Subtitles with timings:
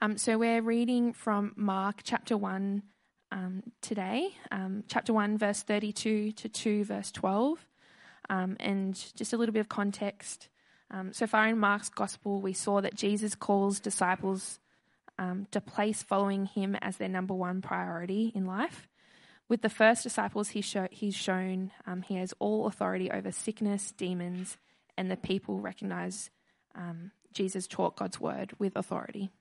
[0.00, 2.84] Um, so we're reading from Mark chapter 1
[3.32, 7.58] um, today, um, chapter 1, verse 32 to 2, verse 12.
[8.30, 10.50] Um, and just a little bit of context.
[10.92, 14.60] Um, so far in Mark's gospel, we saw that Jesus calls disciples
[15.18, 18.86] um, to place following him as their number one priority in life.
[19.48, 21.72] With the first disciples, he show, he's shown
[22.06, 24.58] he has all authority over sickness, demons,
[24.96, 26.30] and the people recognize
[27.32, 29.32] Jesus taught God's word with authority.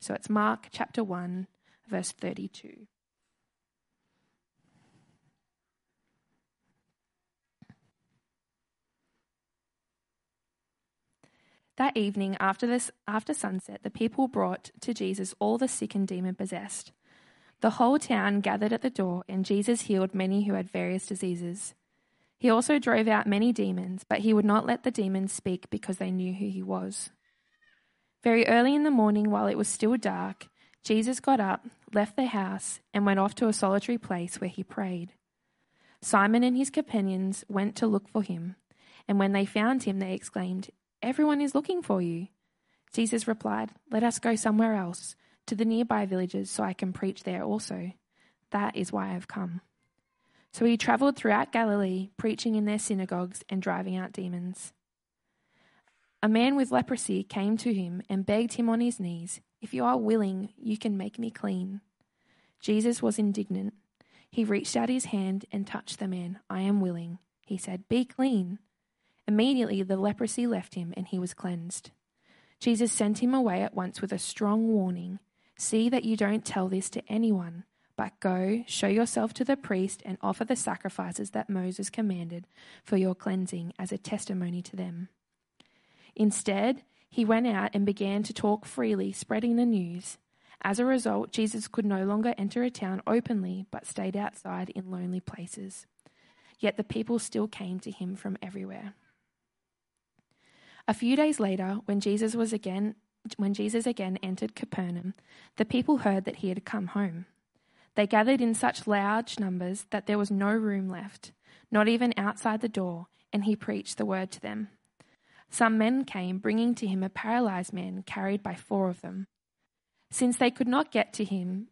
[0.00, 1.46] So it's Mark chapter 1,
[1.88, 2.86] verse 32.
[11.76, 16.06] That evening, after, this, after sunset, the people brought to Jesus all the sick and
[16.06, 16.92] demon possessed.
[17.60, 21.74] The whole town gathered at the door, and Jesus healed many who had various diseases.
[22.38, 25.98] He also drove out many demons, but he would not let the demons speak because
[25.98, 27.10] they knew who he was.
[28.22, 30.48] Very early in the morning, while it was still dark,
[30.84, 34.62] Jesus got up, left the house, and went off to a solitary place where he
[34.62, 35.12] prayed.
[36.02, 38.56] Simon and his companions went to look for him,
[39.08, 40.70] and when they found him, they exclaimed,
[41.02, 42.28] Everyone is looking for you.
[42.92, 47.24] Jesus replied, Let us go somewhere else, to the nearby villages, so I can preach
[47.24, 47.92] there also.
[48.50, 49.60] That is why I have come.
[50.52, 54.72] So he travelled throughout Galilee, preaching in their synagogues and driving out demons.
[56.22, 59.84] A man with leprosy came to him and begged him on his knees, If you
[59.84, 61.80] are willing, you can make me clean.
[62.60, 63.74] Jesus was indignant.
[64.30, 66.38] He reached out his hand and touched the man.
[66.48, 67.18] I am willing.
[67.46, 68.58] He said, Be clean.
[69.26, 71.90] Immediately the leprosy left him and he was cleansed.
[72.58, 75.20] Jesus sent him away at once with a strong warning
[75.60, 80.00] See that you don't tell this to anyone, but go, show yourself to the priest,
[80.06, 82.46] and offer the sacrifices that Moses commanded
[82.82, 85.10] for your cleansing as a testimony to them.
[86.14, 90.18] Instead, he went out and began to talk freely, spreading the news.
[90.62, 94.90] As a result, Jesus could no longer enter a town openly, but stayed outside in
[94.90, 95.86] lonely places.
[96.58, 98.94] Yet the people still came to him from everywhere.
[100.86, 102.94] A few days later, when Jesus was again
[103.36, 105.12] when Jesus again entered Capernaum,
[105.56, 107.26] the people heard that he had come home.
[107.94, 111.32] They gathered in such large numbers that there was no room left,
[111.70, 114.68] not even outside the door, and he preached the word to them.
[115.50, 119.26] Some men came, bringing to him a paralyzed man carried by four of them.
[120.10, 121.68] Since they could not get to him,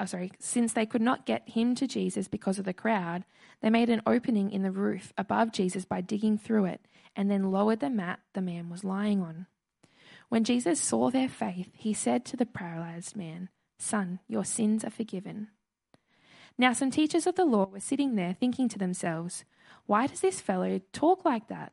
[0.00, 3.24] oh, sorry, since they could not get him to Jesus because of the crowd,
[3.62, 6.80] they made an opening in the roof above Jesus by digging through it,
[7.14, 9.46] and then lowered the mat the man was lying on.
[10.28, 14.90] When Jesus saw their faith, he said to the paralyzed man, Son, your sins are
[14.90, 15.48] forgiven.
[16.58, 19.44] Now, some teachers of the law were sitting there thinking to themselves,
[19.86, 21.72] Why does this fellow talk like that?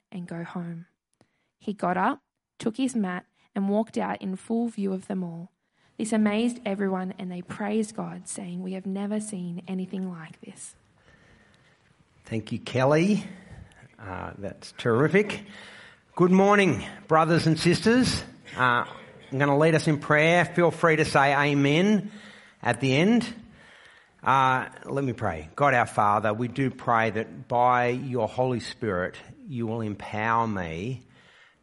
[0.11, 0.85] and go home.
[1.59, 2.21] He got up,
[2.59, 5.51] took his mat, and walked out in full view of them all.
[5.97, 10.75] This amazed everyone, and they praised God, saying, We have never seen anything like this.
[12.25, 13.25] Thank you, Kelly.
[13.99, 15.43] Uh, that's terrific.
[16.15, 18.23] Good morning, brothers and sisters.
[18.57, 18.85] Uh,
[19.31, 20.45] I'm going to lead us in prayer.
[20.45, 22.11] Feel free to say amen
[22.63, 23.27] at the end.
[24.23, 25.49] Uh, let me pray.
[25.55, 29.15] God our Father, we do pray that by your Holy Spirit
[29.47, 31.01] you will empower me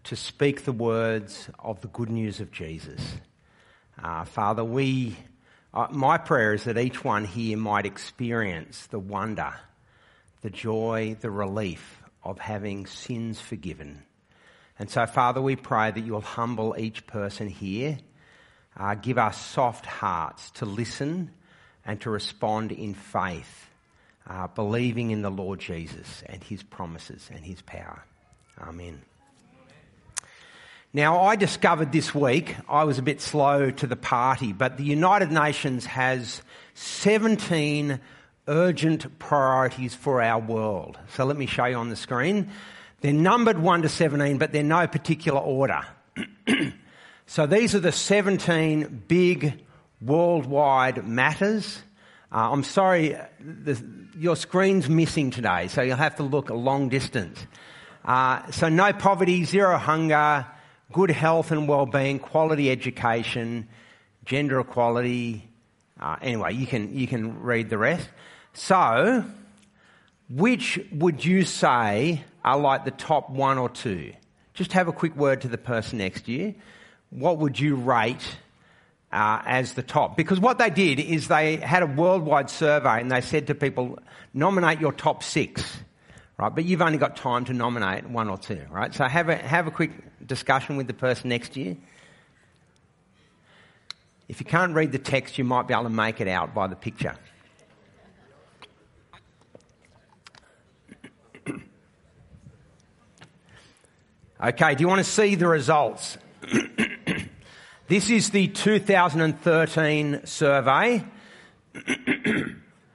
[0.02, 3.00] to speak the words of the good news of Jesus.
[4.02, 5.16] Uh, Father, we,
[5.72, 9.54] uh, my prayer is that each one here might experience the wonder,
[10.40, 14.02] the joy, the relief of having sins forgiven.
[14.80, 17.99] And so, Father, we pray that you'll humble each person here,
[18.76, 21.31] uh, give us soft hearts to listen
[21.84, 23.69] and to respond in faith,
[24.26, 28.04] uh, believing in the Lord Jesus and his promises and his power.
[28.60, 29.02] Amen.
[30.92, 34.84] Now, I discovered this week, I was a bit slow to the party, but the
[34.84, 36.40] United Nations has
[36.75, 38.00] 17
[38.48, 40.98] urgent priorities for our world.
[41.14, 42.50] So let me show you on the screen.
[43.00, 45.82] They're numbered 1 to 17, but they're no particular order.
[47.26, 49.62] so these are the 17 big
[50.00, 51.83] worldwide matters.
[52.31, 53.83] Uh, I'm sorry, the,
[54.17, 57.39] your screen's missing today, so you'll have to look a long distance.
[58.05, 60.47] Uh, so no poverty, zero hunger,
[60.93, 63.69] good health and well-being, quality education,
[64.25, 65.49] gender equality.
[66.00, 68.09] Uh, anyway, you can you can read the rest.
[68.53, 69.25] So,
[70.31, 74.12] which would you say are like the top one or two?
[74.55, 76.55] Just have a quick word to the person next to you.
[77.11, 78.37] What would you rate
[79.12, 80.16] uh, as the top?
[80.16, 83.99] Because what they did is they had a worldwide survey and they said to people,
[84.34, 85.78] nominate your top six,
[86.37, 86.55] right?
[86.55, 88.94] But you've only got time to nominate one or two, right?
[88.94, 89.90] So have a have a quick
[90.26, 91.76] discussion with the person next to you.
[94.28, 96.66] If you can't read the text, you might be able to make it out by
[96.66, 97.16] the picture.
[104.40, 106.16] Okay, do you want to see the results?
[107.88, 111.02] this is the 2013 survey.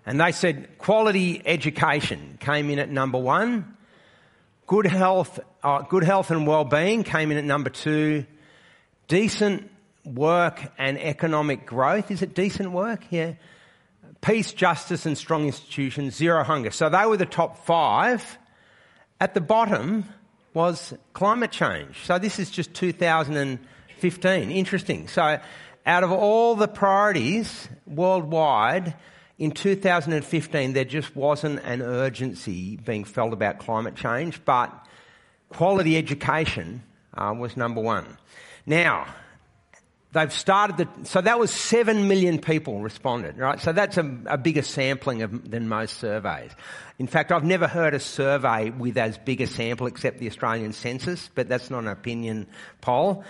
[0.06, 3.76] and they said quality education came in at number one.
[4.68, 8.28] Good health, uh, good health and well-being came in at number two.
[9.08, 9.72] Decent
[10.06, 12.12] work and economic growth.
[12.12, 13.04] Is it decent work?
[13.10, 13.34] Yeah.
[14.22, 16.70] Peace, justice and strong institutions, zero hunger.
[16.70, 18.38] So they were the top five.
[19.20, 20.06] At the bottom,
[20.54, 22.06] was climate change.
[22.06, 22.76] So this is just
[24.10, 24.52] 2015.
[24.52, 25.08] Interesting.
[25.08, 25.40] So
[25.86, 28.96] out of all the priorities worldwide,
[29.40, 34.72] in 2015 there just wasn't an urgency being felt about climate change, but
[35.50, 36.84] quality education
[37.14, 38.18] uh, was number one.
[38.66, 39.08] Now,
[40.14, 43.60] they've started the, so that was 7 million people responded, right?
[43.60, 46.52] So that's a, a bigger sampling of, than most surveys.
[47.00, 50.72] In fact, I've never heard a survey with as big a sample except the Australian
[50.74, 52.48] census, but that's not an opinion
[52.80, 53.24] poll,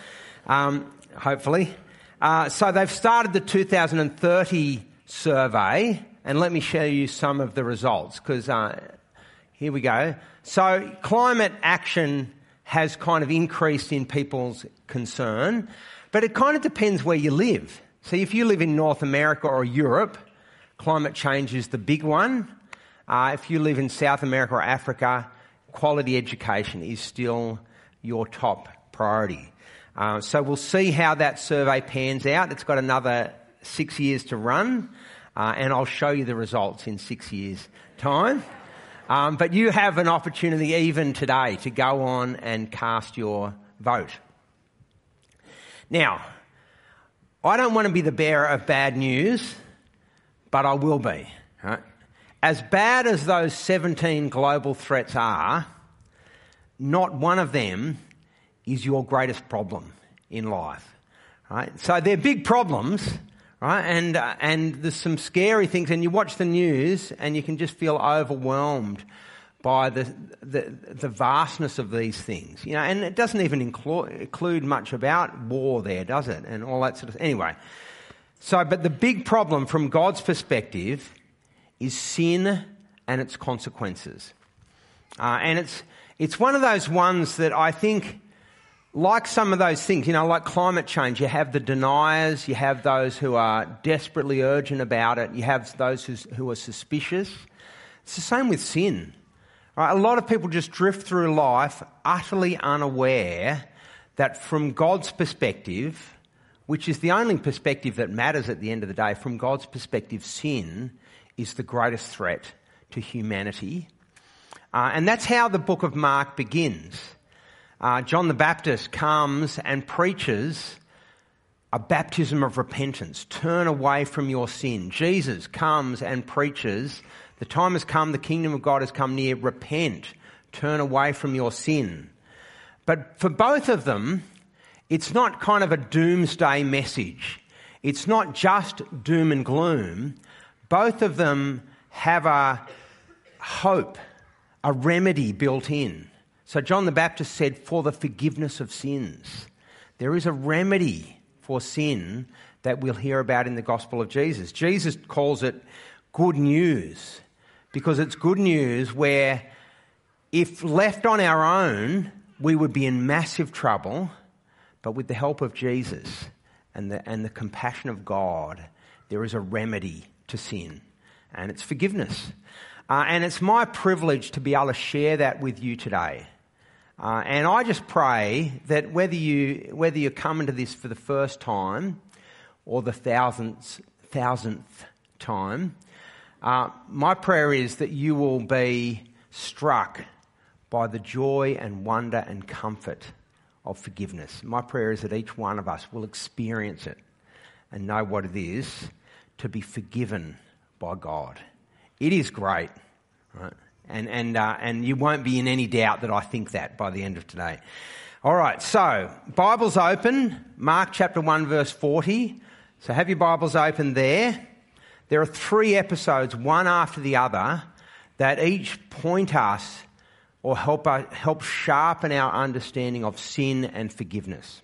[0.46, 1.74] um, hopefully.
[2.22, 7.64] Uh, so they've started the 2030 survey, and let me show you some of the
[7.64, 8.80] results, because uh,
[9.54, 10.16] here we go.
[10.44, 12.34] So climate action
[12.64, 15.70] has kind of increased in people's concern.
[16.14, 17.82] But it kind of depends where you live.
[18.04, 20.16] So if you live in North America or Europe,
[20.78, 22.48] climate change is the big one.
[23.08, 25.28] Uh, if you live in South America or Africa,
[25.72, 27.60] quality education is still
[28.04, 29.52] your top priority.
[29.98, 32.52] Uh, so we'll see how that survey pans out.
[32.52, 33.34] It's got another
[33.64, 34.90] six years to run,
[35.36, 37.68] uh, and I'll show you the results in six years'
[37.98, 38.44] time.
[39.10, 44.12] Um, but you have an opportunity even today to go on and cast your vote.
[45.94, 46.26] Now,
[47.44, 49.54] I don't want to be the bearer of bad news,
[50.50, 51.32] but I will be.
[51.64, 51.82] Right?
[52.42, 55.68] As bad as those 17 global threats are,
[56.80, 58.00] not one of them
[58.66, 59.94] is your greatest problem
[60.32, 60.96] in life.
[61.48, 61.80] Right?
[61.80, 63.08] So they're big problems,
[63.62, 63.84] right?
[63.84, 67.60] And, uh, and there's some scary things, and you watch the news and you can
[67.60, 69.04] just feel overwhelmed
[69.64, 70.04] by the,
[70.42, 72.64] the, the, vastness of these things.
[72.66, 76.44] You know, and it doesn't even include, much about war there, does it?
[76.46, 77.56] And all that sort of Anyway,
[78.42, 81.14] so, but the big problem from God's perspective
[81.80, 82.66] is sin
[83.08, 84.34] and its consequences.
[85.18, 85.84] Uh, and it's,
[86.20, 88.20] it's one of those ones that I think,
[88.94, 92.56] like some of those things, you know, like climate change, you have the deniers, you
[92.56, 97.34] have those who are desperately urgent about it, you have those who are suspicious.
[98.04, 99.14] It's the same with sin.
[99.76, 103.68] Right, a lot of people just drift through life utterly unaware
[104.18, 106.14] that from God's perspective,
[106.68, 109.66] which is the only perspective that matters at the end of the day, from God's
[109.66, 110.92] perspective, sin
[111.38, 112.54] is the greatest threat
[112.92, 113.88] to humanity.
[114.72, 117.02] Uh, and that's how the book of Mark begins.
[117.82, 120.76] Uh, John the Baptist comes and preaches
[121.72, 123.26] a baptism of repentance.
[123.32, 124.92] Turn away from your sin.
[124.92, 127.02] Jesus comes and preaches
[127.44, 129.36] the time has come, the kingdom of God has come near.
[129.36, 130.14] Repent,
[130.54, 132.10] turn away from your sin.
[132.86, 134.24] But for both of them,
[134.90, 137.42] it's not kind of a doomsday message.
[137.82, 140.16] It's not just doom and gloom.
[140.70, 142.66] Both of them have a
[143.40, 143.98] hope,
[144.64, 146.10] a remedy built in.
[146.46, 149.48] So John the Baptist said, for the forgiveness of sins.
[149.98, 152.26] There is a remedy for sin
[152.62, 154.54] that we'll hear about in the gospel of Jesus.
[154.54, 155.62] Jesus calls it
[156.14, 157.20] good news
[157.74, 159.42] because it's good news where
[160.32, 164.10] if left on our own, we would be in massive trouble,
[164.82, 166.30] but with the help of Jesus
[166.74, 168.64] and the, and the compassion of God,
[169.10, 170.82] there is a remedy to sin,
[171.34, 172.32] and it's forgiveness.
[172.90, 176.28] Uh, and it's my privilege to be able to share that with you today.
[177.00, 180.96] Uh, and I just pray that whether you whether you're coming to this for the
[180.96, 182.00] first time
[182.66, 184.86] or the thousandth thousandth
[185.18, 185.76] time,
[186.44, 190.04] uh, my prayer is that you will be struck
[190.70, 193.04] by the joy and wonder and comfort
[193.66, 194.44] of forgiveness.
[194.44, 196.98] My prayer is that each one of us will experience it
[197.72, 198.90] and know what it is
[199.38, 200.38] to be forgiven
[200.80, 201.40] by God.
[202.00, 202.70] It is great,
[203.34, 203.54] right?
[203.88, 206.90] And, and, uh, and you won't be in any doubt that I think that by
[206.90, 207.60] the end of today.
[208.22, 212.42] All right, so Bible's open, Mark chapter 1, verse 40.
[212.80, 214.48] So have your Bibles open there.
[215.10, 217.64] There are three episodes, one after the other,
[218.18, 219.84] that each point us
[220.42, 224.62] or help, uh, help sharpen our understanding of sin and forgiveness.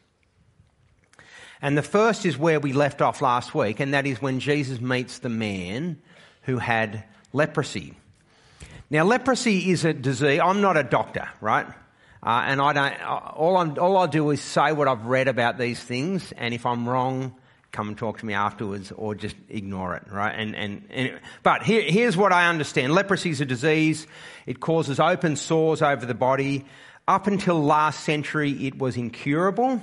[1.62, 4.80] And the first is where we left off last week, and that is when Jesus
[4.80, 6.02] meets the man
[6.44, 7.04] who had
[7.34, 7.96] leprosy.
[8.90, 10.40] Now, leprosy is a disease.
[10.44, 11.68] I'm not a doctor, right?
[12.22, 13.02] Uh, and I don't.
[13.04, 16.66] All, I'm, all I do is say what I've read about these things, and if
[16.66, 17.36] I'm wrong,
[17.72, 20.34] come and talk to me afterwards, or just ignore it, right?
[20.36, 24.08] And and, and but here, here's what I understand: leprosy is a disease.
[24.46, 26.66] It causes open sores over the body.
[27.08, 29.82] Up until last century, it was incurable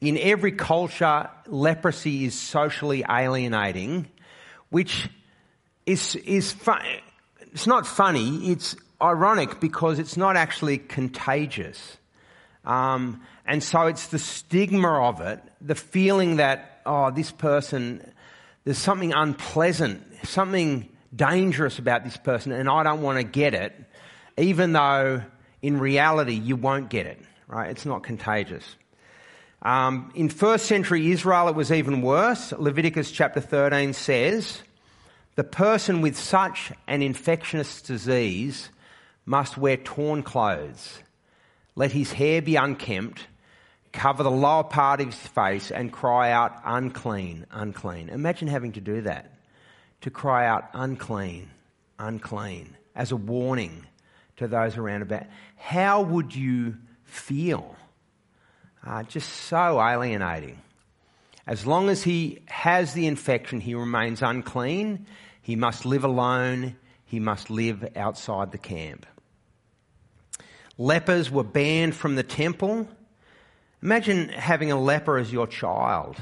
[0.00, 4.08] in every culture, leprosy is socially alienating,
[4.70, 5.08] which
[5.86, 6.82] is, is fun.
[7.52, 11.96] It's not funny, it's ironic because it's not actually contagious.
[12.64, 18.12] Um, and so it's the stigma of it, the feeling that, oh, this person,
[18.64, 23.74] there's something unpleasant, something dangerous about this person, and I don't want to get it,
[24.38, 25.22] even though
[25.62, 27.70] in reality you won't get it, right?
[27.70, 28.76] It's not contagious.
[29.62, 32.52] Um, in first century Israel, it was even worse.
[32.52, 34.62] Leviticus chapter 13 says,
[35.34, 38.68] The person with such an infectious disease
[39.24, 41.00] must wear torn clothes.
[41.74, 43.26] Let his hair be unkempt,
[43.96, 48.08] cover the lower part of his face, and cry out, Unclean, unclean.
[48.10, 49.32] Imagine having to do that.
[50.02, 51.50] To cry out, Unclean,
[51.98, 53.86] unclean, as a warning
[54.36, 55.24] to those around about.
[55.56, 57.76] How would you feel?
[58.86, 60.58] uh, just so alienating.
[61.46, 65.06] As long as he has the infection, he remains unclean.
[65.42, 66.76] He must live alone.
[67.04, 69.06] He must live outside the camp.
[70.78, 72.88] Lepers were banned from the temple.
[73.82, 76.16] Imagine having a leper as your child.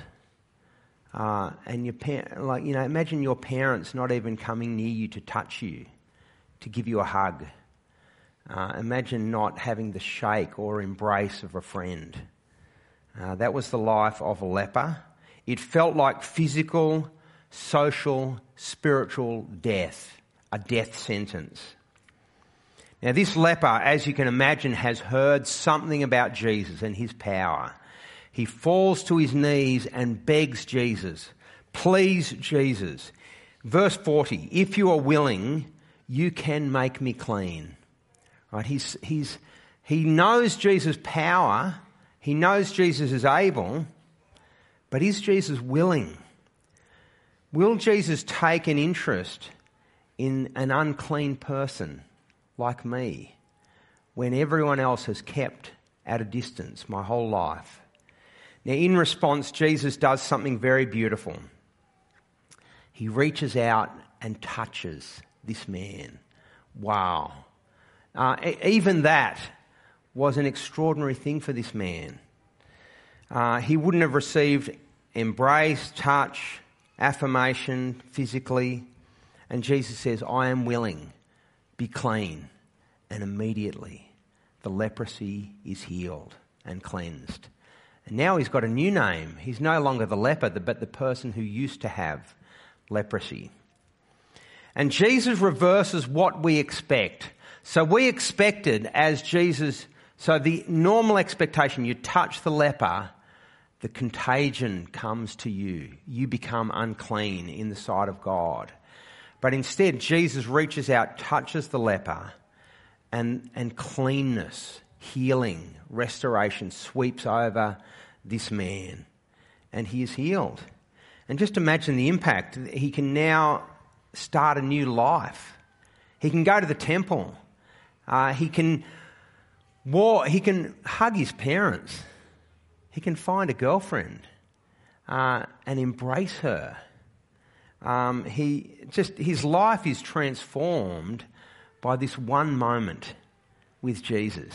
[1.13, 5.07] Uh, and your par- like you know, imagine your parents not even coming near you
[5.09, 5.87] to touch you,
[6.61, 7.45] to give you a hug.
[8.51, 12.21] Uh, imagine not having the shake or embrace of a friend.
[13.19, 14.99] Uh, that was the life of a leper.
[15.47, 17.09] It felt like physical,
[17.51, 20.21] social, spiritual death,
[20.51, 21.63] a death sentence.
[23.05, 27.73] Now, this leper, as you can imagine, has heard something about Jesus and his power.
[28.33, 31.31] He falls to his knees and begs Jesus,
[31.73, 33.13] Please, Jesus.
[33.63, 35.71] Verse 40 If you are willing,
[36.09, 37.77] you can make me clean.
[38.51, 38.67] Right?
[38.67, 39.39] He's, he's,
[39.83, 41.77] he knows Jesus' power
[42.25, 43.85] he knows Jesus is able,
[44.89, 46.17] but is Jesus willing?
[47.53, 49.51] Will Jesus take an interest
[50.17, 52.03] in an unclean person
[52.59, 53.37] like me
[54.15, 55.71] when everyone else has kept
[56.07, 57.81] at a distance my whole life?
[58.65, 61.37] Now, in response, Jesus does something very beautiful.
[62.93, 63.91] He reaches out
[64.23, 66.19] and touches this man.
[66.81, 67.33] Wow.
[68.15, 69.39] Uh, even that
[70.15, 72.19] was an extraordinary thing for this man.
[73.31, 74.71] Uh, he wouldn't have received
[75.13, 76.61] embrace, touch,
[76.99, 78.85] affirmation physically.
[79.51, 81.13] And Jesus says, I am willing,
[81.77, 82.49] be clean.
[83.11, 84.11] And immediately
[84.63, 87.49] the leprosy is healed and cleansed.
[88.07, 89.37] And now he's got a new name.
[89.41, 92.35] He's no longer the leper, but the person who used to have
[92.91, 93.51] leprosy.
[94.75, 97.31] And Jesus reverses what we expect.
[97.63, 103.11] So we expected as Jesus so the normal expectation, you touch the leper,
[103.81, 105.97] the contagion comes to you.
[106.07, 108.73] You become unclean in the sight of God.
[109.45, 112.33] But instead, Jesus reaches out, touches the leper,
[113.13, 117.77] and, and cleanness, healing, restoration sweeps over
[118.25, 119.05] this man.
[119.71, 120.63] And he is healed.
[121.29, 122.57] And just imagine the impact.
[122.57, 123.67] He can now
[124.15, 125.59] start a new life.
[126.21, 127.37] He can go to the temple.
[128.09, 128.83] Uh, he can
[129.85, 132.03] war, he can hug his parents.
[132.89, 134.21] He can find a girlfriend
[135.07, 136.79] uh, and embrace her.
[137.85, 141.25] Um, he just his life is transformed
[141.81, 143.15] by this one moment
[143.83, 144.55] with Jesus,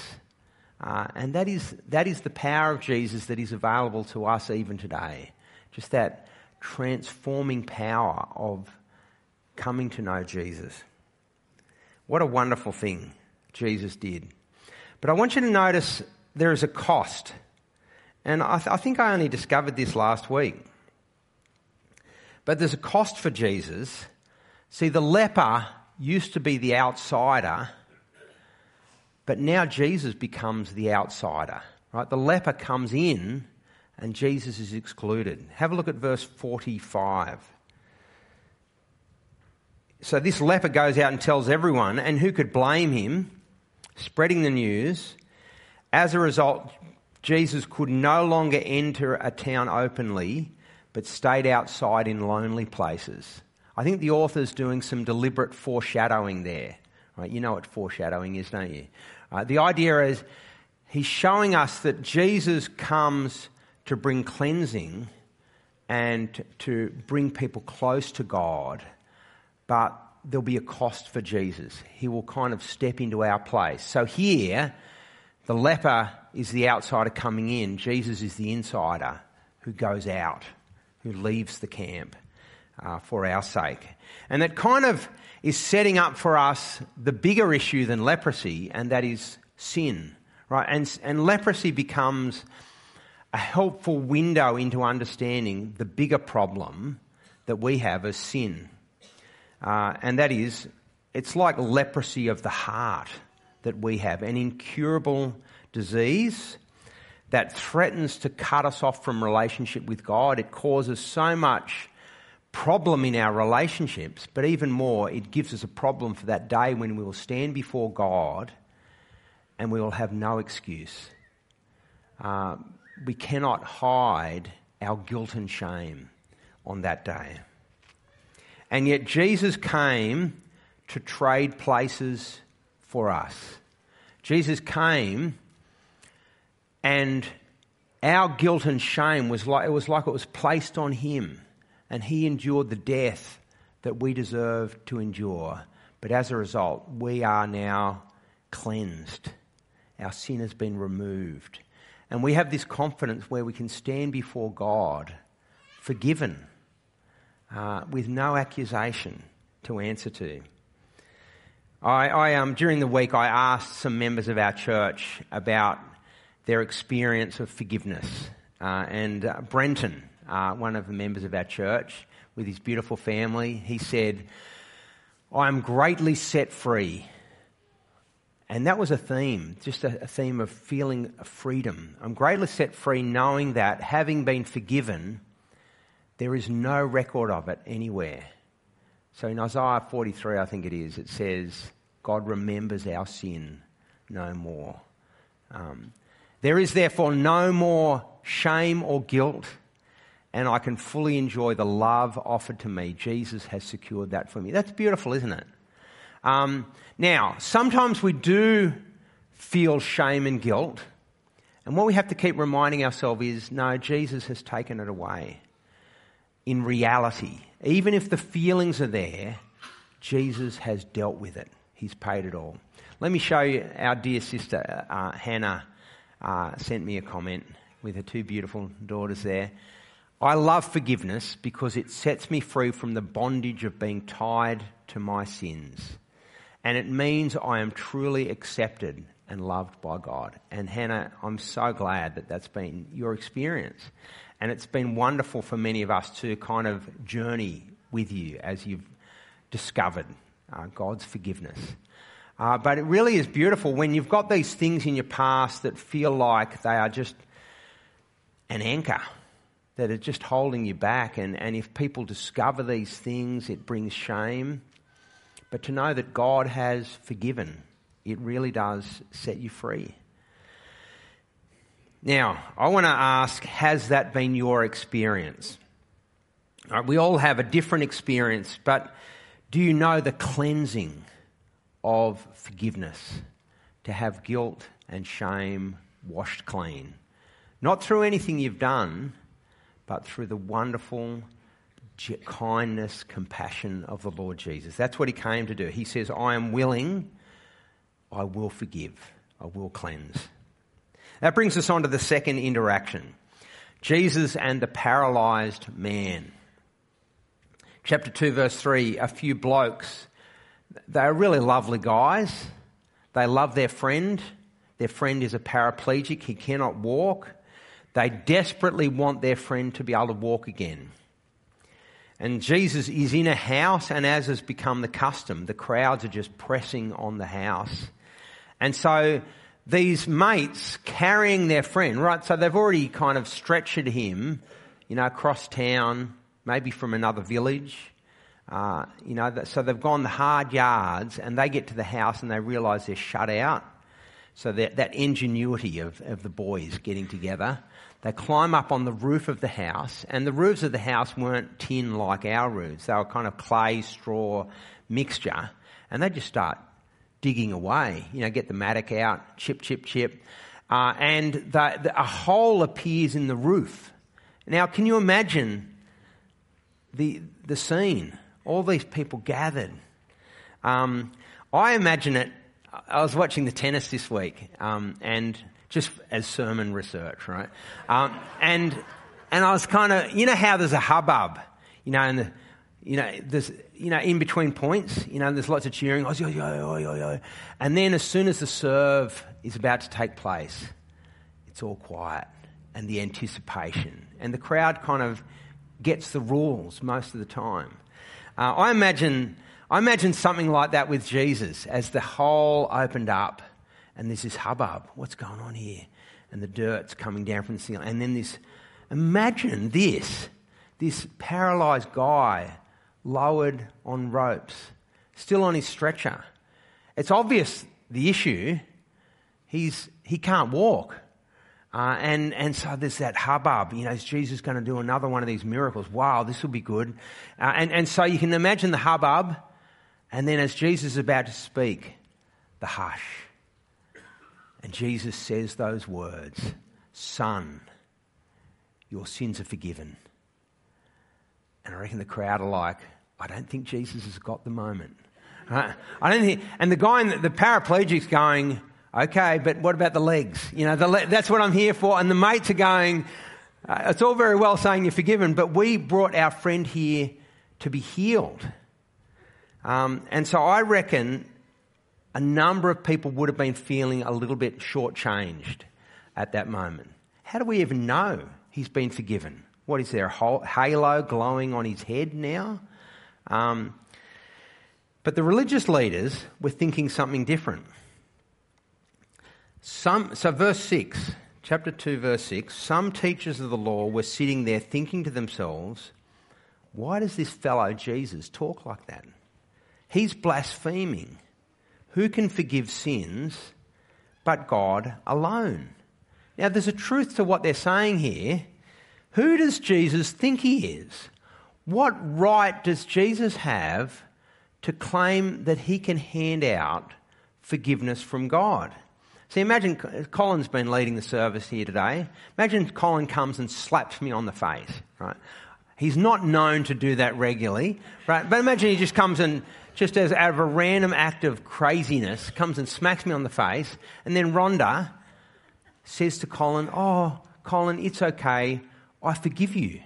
[0.82, 4.50] uh, and that is that is the power of Jesus that is available to us
[4.50, 5.32] even today.
[5.72, 6.28] Just that
[6.60, 8.68] transforming power of
[9.56, 10.84] coming to know Jesus.
[12.08, 13.14] What a wonderful thing
[13.54, 14.28] Jesus did.
[15.02, 16.02] But I want you to notice
[16.36, 17.34] there is a cost.
[18.26, 20.66] And I, th- I think I only discovered this last week.
[22.50, 24.08] But there's a cost for Jesus.
[24.72, 25.68] See, the leper
[26.00, 27.70] used to be the outsider,
[29.28, 31.62] but now Jesus becomes the outsider.
[31.94, 32.10] Right?
[32.10, 33.46] The leper comes in
[34.00, 35.46] and Jesus is excluded.
[35.58, 37.38] Have a look at verse 45.
[40.02, 43.30] So this leper goes out and tells everyone, and who could blame him?
[43.96, 45.14] Spreading the news.
[45.94, 46.72] As a result,
[47.22, 50.52] Jesus could no longer enter a town openly,
[50.94, 53.42] but stayed outside in lonely places.
[53.78, 56.78] I think the author's doing some deliberate foreshadowing there.
[57.16, 57.32] Right?
[57.32, 58.88] You know what foreshadowing is, don't you?
[59.32, 60.24] Uh, the idea is
[60.88, 63.50] he's showing us that Jesus comes
[63.86, 65.08] to bring cleansing
[65.88, 68.84] and to bring people close to God,
[69.68, 71.82] but there'll be a cost for Jesus.
[71.96, 73.84] He will kind of step into our place.
[73.84, 74.76] So here,
[75.46, 79.20] the leper is the outsider coming in, Jesus is the insider
[79.62, 80.44] who goes out,
[81.04, 82.16] who leaves the camp
[82.82, 83.88] uh, for our sake.
[84.30, 85.08] And that kind of
[85.42, 90.16] is setting up for us the bigger issue than leprosy, and that is sin.
[90.50, 90.66] Right?
[90.68, 92.44] And, and leprosy becomes
[93.34, 97.00] a helpful window into understanding the bigger problem
[97.46, 98.70] that we have as sin.
[99.62, 100.68] Uh, and that is,
[101.14, 103.10] it's like leprosy of the heart
[103.64, 105.36] that we have, an incurable
[105.72, 106.58] disease
[107.30, 110.40] that threatens to cut us off from relationship with God.
[110.40, 111.90] It causes so much
[112.52, 116.74] problem in our relationships, but even more, it gives us a problem for that day
[116.74, 118.52] when we will stand before God
[119.60, 121.10] and we will have no excuse.
[122.20, 122.56] Uh,
[123.06, 126.10] we cannot hide our guilt and shame
[126.66, 127.40] on that day.
[128.72, 130.42] And yet, Jesus came
[130.90, 132.40] to trade places
[132.80, 133.36] for us.
[134.22, 135.39] Jesus came
[136.84, 137.26] and
[138.02, 141.42] our guilt and shame was like it was like it was placed on him
[141.90, 143.40] and he endured the death
[143.82, 145.64] that we deserve to endure.
[146.02, 148.04] But as a result, we are now
[148.52, 149.30] cleansed.
[150.00, 151.60] Our sin has been removed.
[152.10, 155.14] And we have this confidence where we can stand before God
[155.82, 156.48] forgiven
[157.54, 159.24] uh, with no accusation
[159.64, 160.42] to answer to.
[161.82, 165.80] I, I um, during the week, I asked some members of our church about
[166.50, 168.30] their experience of forgiveness.
[168.60, 172.98] Uh, and uh, Brenton, uh, one of the members of our church, with his beautiful
[172.98, 174.24] family, he said,
[175.32, 177.06] I am greatly set free
[178.50, 181.96] and that was a theme, just a, a theme of feeling freedom.
[182.02, 185.22] I'm greatly set free knowing that having been forgiven,
[186.18, 188.26] there is no record of it anywhere.
[189.14, 193.62] So in Isaiah 43, I think it is, it says, God remembers our sin
[194.10, 194.82] no more.
[195.52, 195.94] Um,
[196.42, 199.46] there is therefore no more shame or guilt,
[200.34, 202.94] and I can fully enjoy the love offered to me.
[202.94, 204.52] Jesus has secured that for me.
[204.52, 205.48] That's beautiful, isn't it?
[206.24, 206.66] Um,
[206.98, 208.74] now, sometimes we do
[209.32, 210.82] feel shame and guilt.
[211.66, 215.40] And what we have to keep reminding ourselves is no, Jesus has taken it away.
[216.46, 219.38] In reality, even if the feelings are there,
[220.02, 221.50] Jesus has dealt with it.
[221.74, 222.58] He's paid it all.
[223.00, 225.64] Let me show you our dear sister, uh, Hannah,
[226.22, 227.46] uh, sent me a comment
[227.82, 229.52] with her two beautiful daughters there.
[230.22, 235.00] I love forgiveness because it sets me free from the bondage of being tied to
[235.00, 235.98] my sins
[236.64, 240.40] and it means I am truly accepted and loved by God.
[240.52, 243.82] And Hannah, I'm so glad that that's been your experience.
[244.42, 248.66] And it's been wonderful for many of us to kind of journey with you as
[248.66, 248.88] you've
[249.52, 250.06] discovered
[250.52, 251.58] uh, God's forgiveness.
[252.40, 255.78] Uh, but it really is beautiful when you've got these things in your past that
[255.78, 257.16] feel like they are just
[258.50, 259.02] an anchor,
[259.76, 261.18] that are just holding you back.
[261.18, 264.62] And, and if people discover these things, it brings shame.
[265.52, 267.62] But to know that God has forgiven,
[268.06, 269.94] it really does set you free.
[272.02, 275.58] Now, I want to ask has that been your experience?
[276.70, 278.96] Right, we all have a different experience, but
[279.52, 281.04] do you know the cleansing
[281.84, 283.22] of forgiveness?
[283.86, 286.94] To have guilt and shame washed clean.
[287.62, 289.14] Not through anything you've done,
[289.86, 291.24] but through the wonderful
[292.26, 294.76] kindness, compassion of the Lord Jesus.
[294.76, 295.68] That's what he came to do.
[295.68, 297.12] He says, I am willing,
[298.12, 298.94] I will forgive,
[299.42, 300.18] I will cleanse.
[301.20, 303.16] That brings us on to the second interaction
[303.82, 306.32] Jesus and the paralyzed man.
[307.84, 310.08] Chapter 2, verse 3 a few blokes.
[310.88, 312.46] They're really lovely guys.
[313.14, 314.22] They love their friend.
[314.80, 317.30] Their friend is a paraplegic, he cannot walk.
[317.94, 320.92] They desperately want their friend to be able to walk again.
[322.18, 326.10] And Jesus is in a house, and as has become the custom, the crowds are
[326.10, 327.88] just pressing on the house.
[328.60, 329.22] And so
[329.68, 332.24] these mates carrying their friend, right?
[332.24, 334.42] So they've already kind of stretchered him,
[334.88, 336.14] you know, across town,
[336.46, 337.78] maybe from another village.
[338.50, 342.24] Uh, you know, so they've gone the hard yards and they get to the house
[342.24, 343.64] and they realise they're shut out.
[344.34, 347.60] So that, that ingenuity of, of the boys getting together.
[348.02, 351.18] They climb up on the roof of the house, and the roofs of the house
[351.18, 352.86] weren't tin like our roofs.
[352.86, 354.46] They were kind of clay, straw
[354.88, 355.50] mixture.
[355.92, 356.58] And they just start
[357.20, 360.24] digging away, you know, get the mattock out, chip, chip, chip.
[360.70, 363.92] Uh, and the, the, a hole appears in the roof.
[364.48, 365.76] Now, can you imagine
[366.94, 368.18] the, the scene?
[368.46, 369.72] All these people gathered.
[370.64, 371.12] Um,
[371.54, 372.32] I imagine it.
[372.88, 375.38] I was watching the tennis this week, um, and
[375.70, 377.50] just as sermon research, right?
[377.88, 378.84] Um, and
[379.32, 381.40] and I was kind of, you know, how there's a hubbub,
[381.84, 382.32] you know, and the,
[382.84, 386.12] you know, there's, you know, in between points, you know, there's lots of cheering, oh,
[386.12, 387.20] yo, yo, yo, yo,
[387.60, 390.66] and then as soon as the serve is about to take place,
[391.48, 392.28] it's all quiet
[392.74, 395.24] and the anticipation, and the crowd kind of
[395.82, 397.78] gets the rules most of the time.
[398.40, 399.36] Uh, I imagine,
[399.70, 403.42] I imagine something like that with Jesus as the hole opened up
[403.98, 404.88] and there's this hubbub.
[404.96, 405.86] What's going on here?
[406.32, 407.86] And the dirt's coming down from the ceiling.
[407.86, 408.38] And then this,
[408.90, 410.30] imagine this,
[410.78, 412.56] this paralyzed guy
[413.04, 414.56] lowered on ropes,
[415.16, 416.24] still on his stretcher.
[416.96, 418.58] It's obvious the issue.
[419.48, 420.96] He's, he can't walk.
[421.72, 423.74] Uh, and, and so there's that hubbub.
[423.74, 425.90] You know, is Jesus going to do another one of these miracles?
[425.90, 426.98] Wow, this will be good.
[427.40, 429.36] Uh, and, and so you can imagine the hubbub.
[430.12, 431.94] And then as Jesus is about to speak,
[432.60, 433.04] the hush.
[434.64, 436.54] And Jesus says those words
[436.92, 437.62] Son,
[438.90, 439.96] your sins are forgiven.
[441.64, 442.78] And I reckon the crowd are like,
[443.20, 444.98] I don't think Jesus has got the moment.
[445.50, 445.76] Right?
[446.02, 448.60] I don't think, and the guy, in the, the paraplegic's going,
[448.94, 450.40] okay, but what about the legs?
[450.54, 452.00] You know, the, that's what I'm here for.
[452.00, 453.06] And the mates are going,
[453.68, 457.12] uh, it's all very well saying you're forgiven, but we brought our friend here
[457.60, 458.48] to be healed.
[459.64, 461.26] Um, and so I reckon
[462.16, 465.62] a number of people would have been feeling a little bit shortchanged
[466.16, 466.90] at that moment.
[467.24, 469.44] How do we even know he's been forgiven?
[469.66, 472.60] What is there, a halo glowing on his head now?
[473.28, 473.76] Um,
[475.04, 477.66] but the religious leaders were thinking something different.
[479.62, 481.12] Some, so, verse 6,
[481.44, 485.92] chapter 2, verse 6 some teachers of the law were sitting there thinking to themselves,
[486.72, 489.06] why does this fellow Jesus talk like that?
[489.90, 491.18] He's blaspheming.
[491.90, 493.54] Who can forgive sins
[494.24, 495.70] but God alone?
[496.38, 498.46] Now, there's a truth to what they're saying here.
[499.12, 501.10] Who does Jesus think he is?
[501.66, 504.04] What right does Jesus have
[504.62, 506.94] to claim that he can hand out
[507.42, 508.74] forgiveness from God?
[509.30, 512.08] See, imagine Colin's been leading the service here today.
[512.38, 515.16] Imagine Colin comes and slaps me on the face, right?
[515.78, 518.28] He's not known to do that regularly, right?
[518.28, 519.44] But imagine he just comes and
[519.76, 523.30] just as out of a random act of craziness, comes and smacks me on the
[523.30, 523.78] face.
[524.04, 524.90] And then Rhonda
[525.84, 528.60] says to Colin, Oh, Colin, it's okay.
[529.02, 529.80] I forgive you.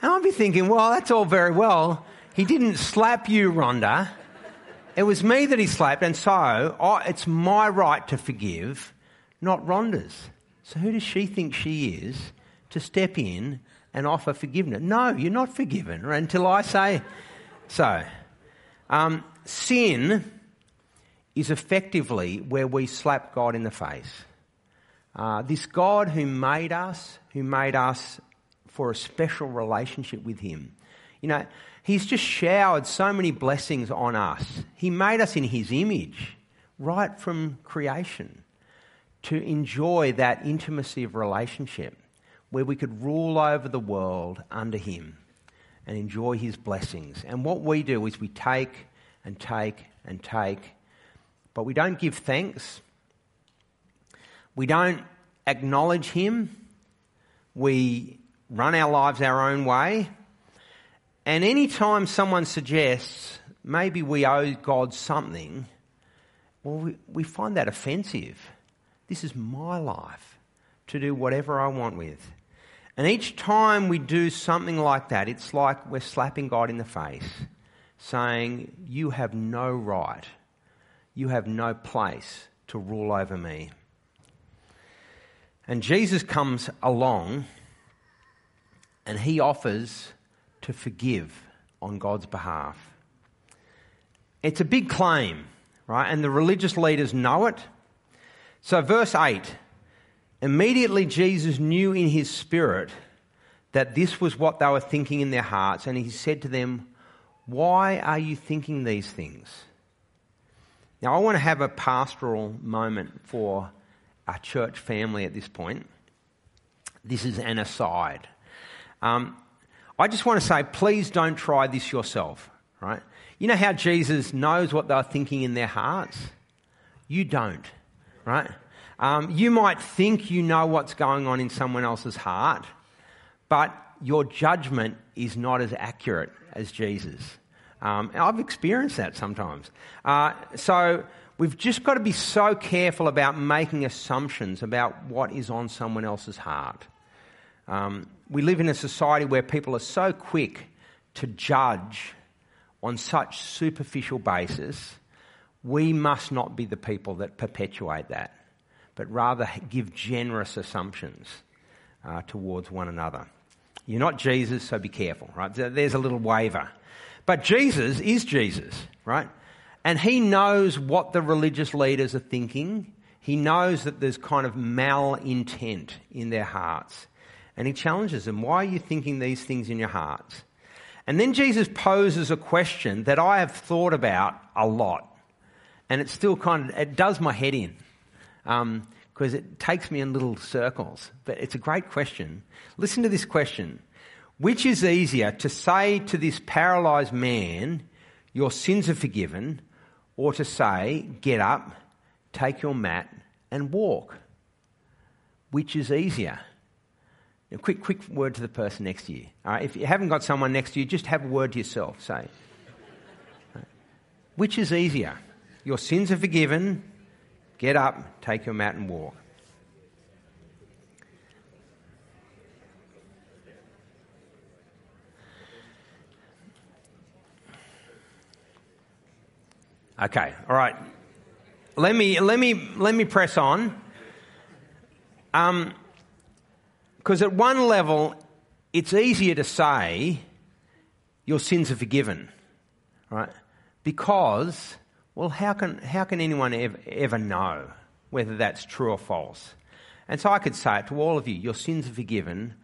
[0.00, 2.06] And I'd be thinking, well, that's all very well.
[2.32, 4.08] He didn't slap you, Rhonda.
[4.96, 8.92] It was me that he slapped, and so oh, it's my right to forgive,
[9.40, 10.30] not Rhonda's.
[10.62, 12.32] So who does she think she is
[12.70, 13.60] to step in
[13.94, 14.82] and offer forgiveness?
[14.82, 17.02] No, you're not forgiven until I say
[17.68, 18.02] so.
[18.90, 20.30] Um, sin
[21.34, 24.12] is effectively where we slap God in the face.
[25.14, 28.20] Uh, this God who made us, who made us
[28.66, 30.74] for a special relationship with Him.
[31.20, 31.46] You know,
[31.88, 34.44] He's just showered so many blessings on us.
[34.74, 36.36] He made us in His image
[36.78, 38.42] right from creation
[39.22, 41.96] to enjoy that intimacy of relationship
[42.50, 45.16] where we could rule over the world under Him
[45.88, 47.24] and enjoy his blessings.
[47.26, 48.86] And what we do is we take
[49.24, 50.72] and take and take,
[51.54, 52.82] but we don't give thanks.
[54.54, 55.02] We don't
[55.46, 56.54] acknowledge him.
[57.54, 58.18] We
[58.50, 60.10] run our lives our own way.
[61.28, 65.66] And anytime someone suggests maybe we owe God something,
[66.62, 68.38] well, we, we find that offensive.
[69.08, 70.38] This is my life
[70.86, 72.30] to do whatever I want with.
[72.96, 76.84] And each time we do something like that, it's like we're slapping God in the
[76.86, 77.28] face,
[77.98, 80.24] saying, You have no right,
[81.14, 83.68] you have no place to rule over me.
[85.66, 87.44] And Jesus comes along
[89.04, 90.14] and he offers
[90.62, 91.32] to forgive
[91.80, 92.76] on God's behalf.
[94.42, 95.46] It's a big claim,
[95.86, 96.08] right?
[96.08, 97.58] And the religious leaders know it.
[98.60, 99.42] So, verse 8
[100.40, 102.90] immediately Jesus knew in his spirit
[103.72, 106.88] that this was what they were thinking in their hearts, and he said to them,
[107.46, 109.48] Why are you thinking these things?
[111.00, 113.70] Now, I want to have a pastoral moment for
[114.26, 115.86] our church family at this point.
[117.04, 118.28] This is an aside.
[119.00, 119.36] Um,
[119.98, 123.02] I just want to say, please don't try this yourself, right?
[123.38, 126.18] You know how Jesus knows what they're thinking in their hearts?
[127.08, 127.64] You don't,
[128.24, 128.50] right?
[128.98, 132.66] Um, you might think you know what's going on in someone else's heart,
[133.48, 137.38] but your judgment is not as accurate as Jesus.
[137.80, 139.70] Um, I've experienced that sometimes.
[140.04, 141.04] Uh, so
[141.38, 146.04] we've just got to be so careful about making assumptions about what is on someone
[146.04, 146.86] else's heart.
[147.68, 150.66] Um, we live in a society where people are so quick
[151.14, 152.12] to judge
[152.82, 154.96] on such superficial basis.
[155.64, 158.34] We must not be the people that perpetuate that,
[158.94, 161.26] but rather give generous assumptions
[162.04, 163.26] uh, towards one another.
[163.86, 165.52] You're not Jesus, so be careful, right?
[165.52, 166.70] There's a little waiver.
[167.24, 169.28] But Jesus is Jesus, right?
[169.84, 172.92] And he knows what the religious leaders are thinking.
[173.20, 177.06] He knows that there's kind of malintent in their hearts.
[177.58, 180.44] And he challenges them, Why are you thinking these things in your hearts?
[181.08, 185.04] And then Jesus poses a question that I have thought about a lot.
[185.90, 187.76] And it still kind of, it does my head in.
[188.46, 191.10] Um, because it takes me in little circles.
[191.24, 192.44] But it's a great question.
[192.76, 193.82] Listen to this question.
[194.38, 197.82] Which is easier to say to this paralyzed man,
[198.32, 199.60] Your sins are forgiven,
[200.16, 201.72] or to say, Get up,
[202.32, 203.12] take your mat,
[203.50, 204.16] and walk?
[205.50, 206.38] Which is easier?
[207.50, 209.26] A quick, quick word to the person next to you.
[209.44, 209.62] All right?
[209.62, 212.00] If you haven't got someone next to you, just have a word to yourself.
[212.02, 212.28] Say,
[214.36, 215.18] Which is easier?
[215.64, 216.82] Your sins are forgiven,
[217.58, 219.16] Get up, take your mat, and walk.
[230.00, 230.76] Okay, all right.
[231.74, 233.82] Let me let me let me press on.
[235.34, 235.74] Um,
[236.98, 238.14] because at one level,
[238.72, 240.20] it's easier to say
[241.24, 242.28] your sins are forgiven,
[243.10, 243.30] right?
[243.82, 244.76] Because
[245.18, 247.68] well, how can, how can anyone ever, ever know
[248.10, 249.52] whether that's true or false?
[250.06, 252.54] And so I could say it to all of you your sins are forgiven,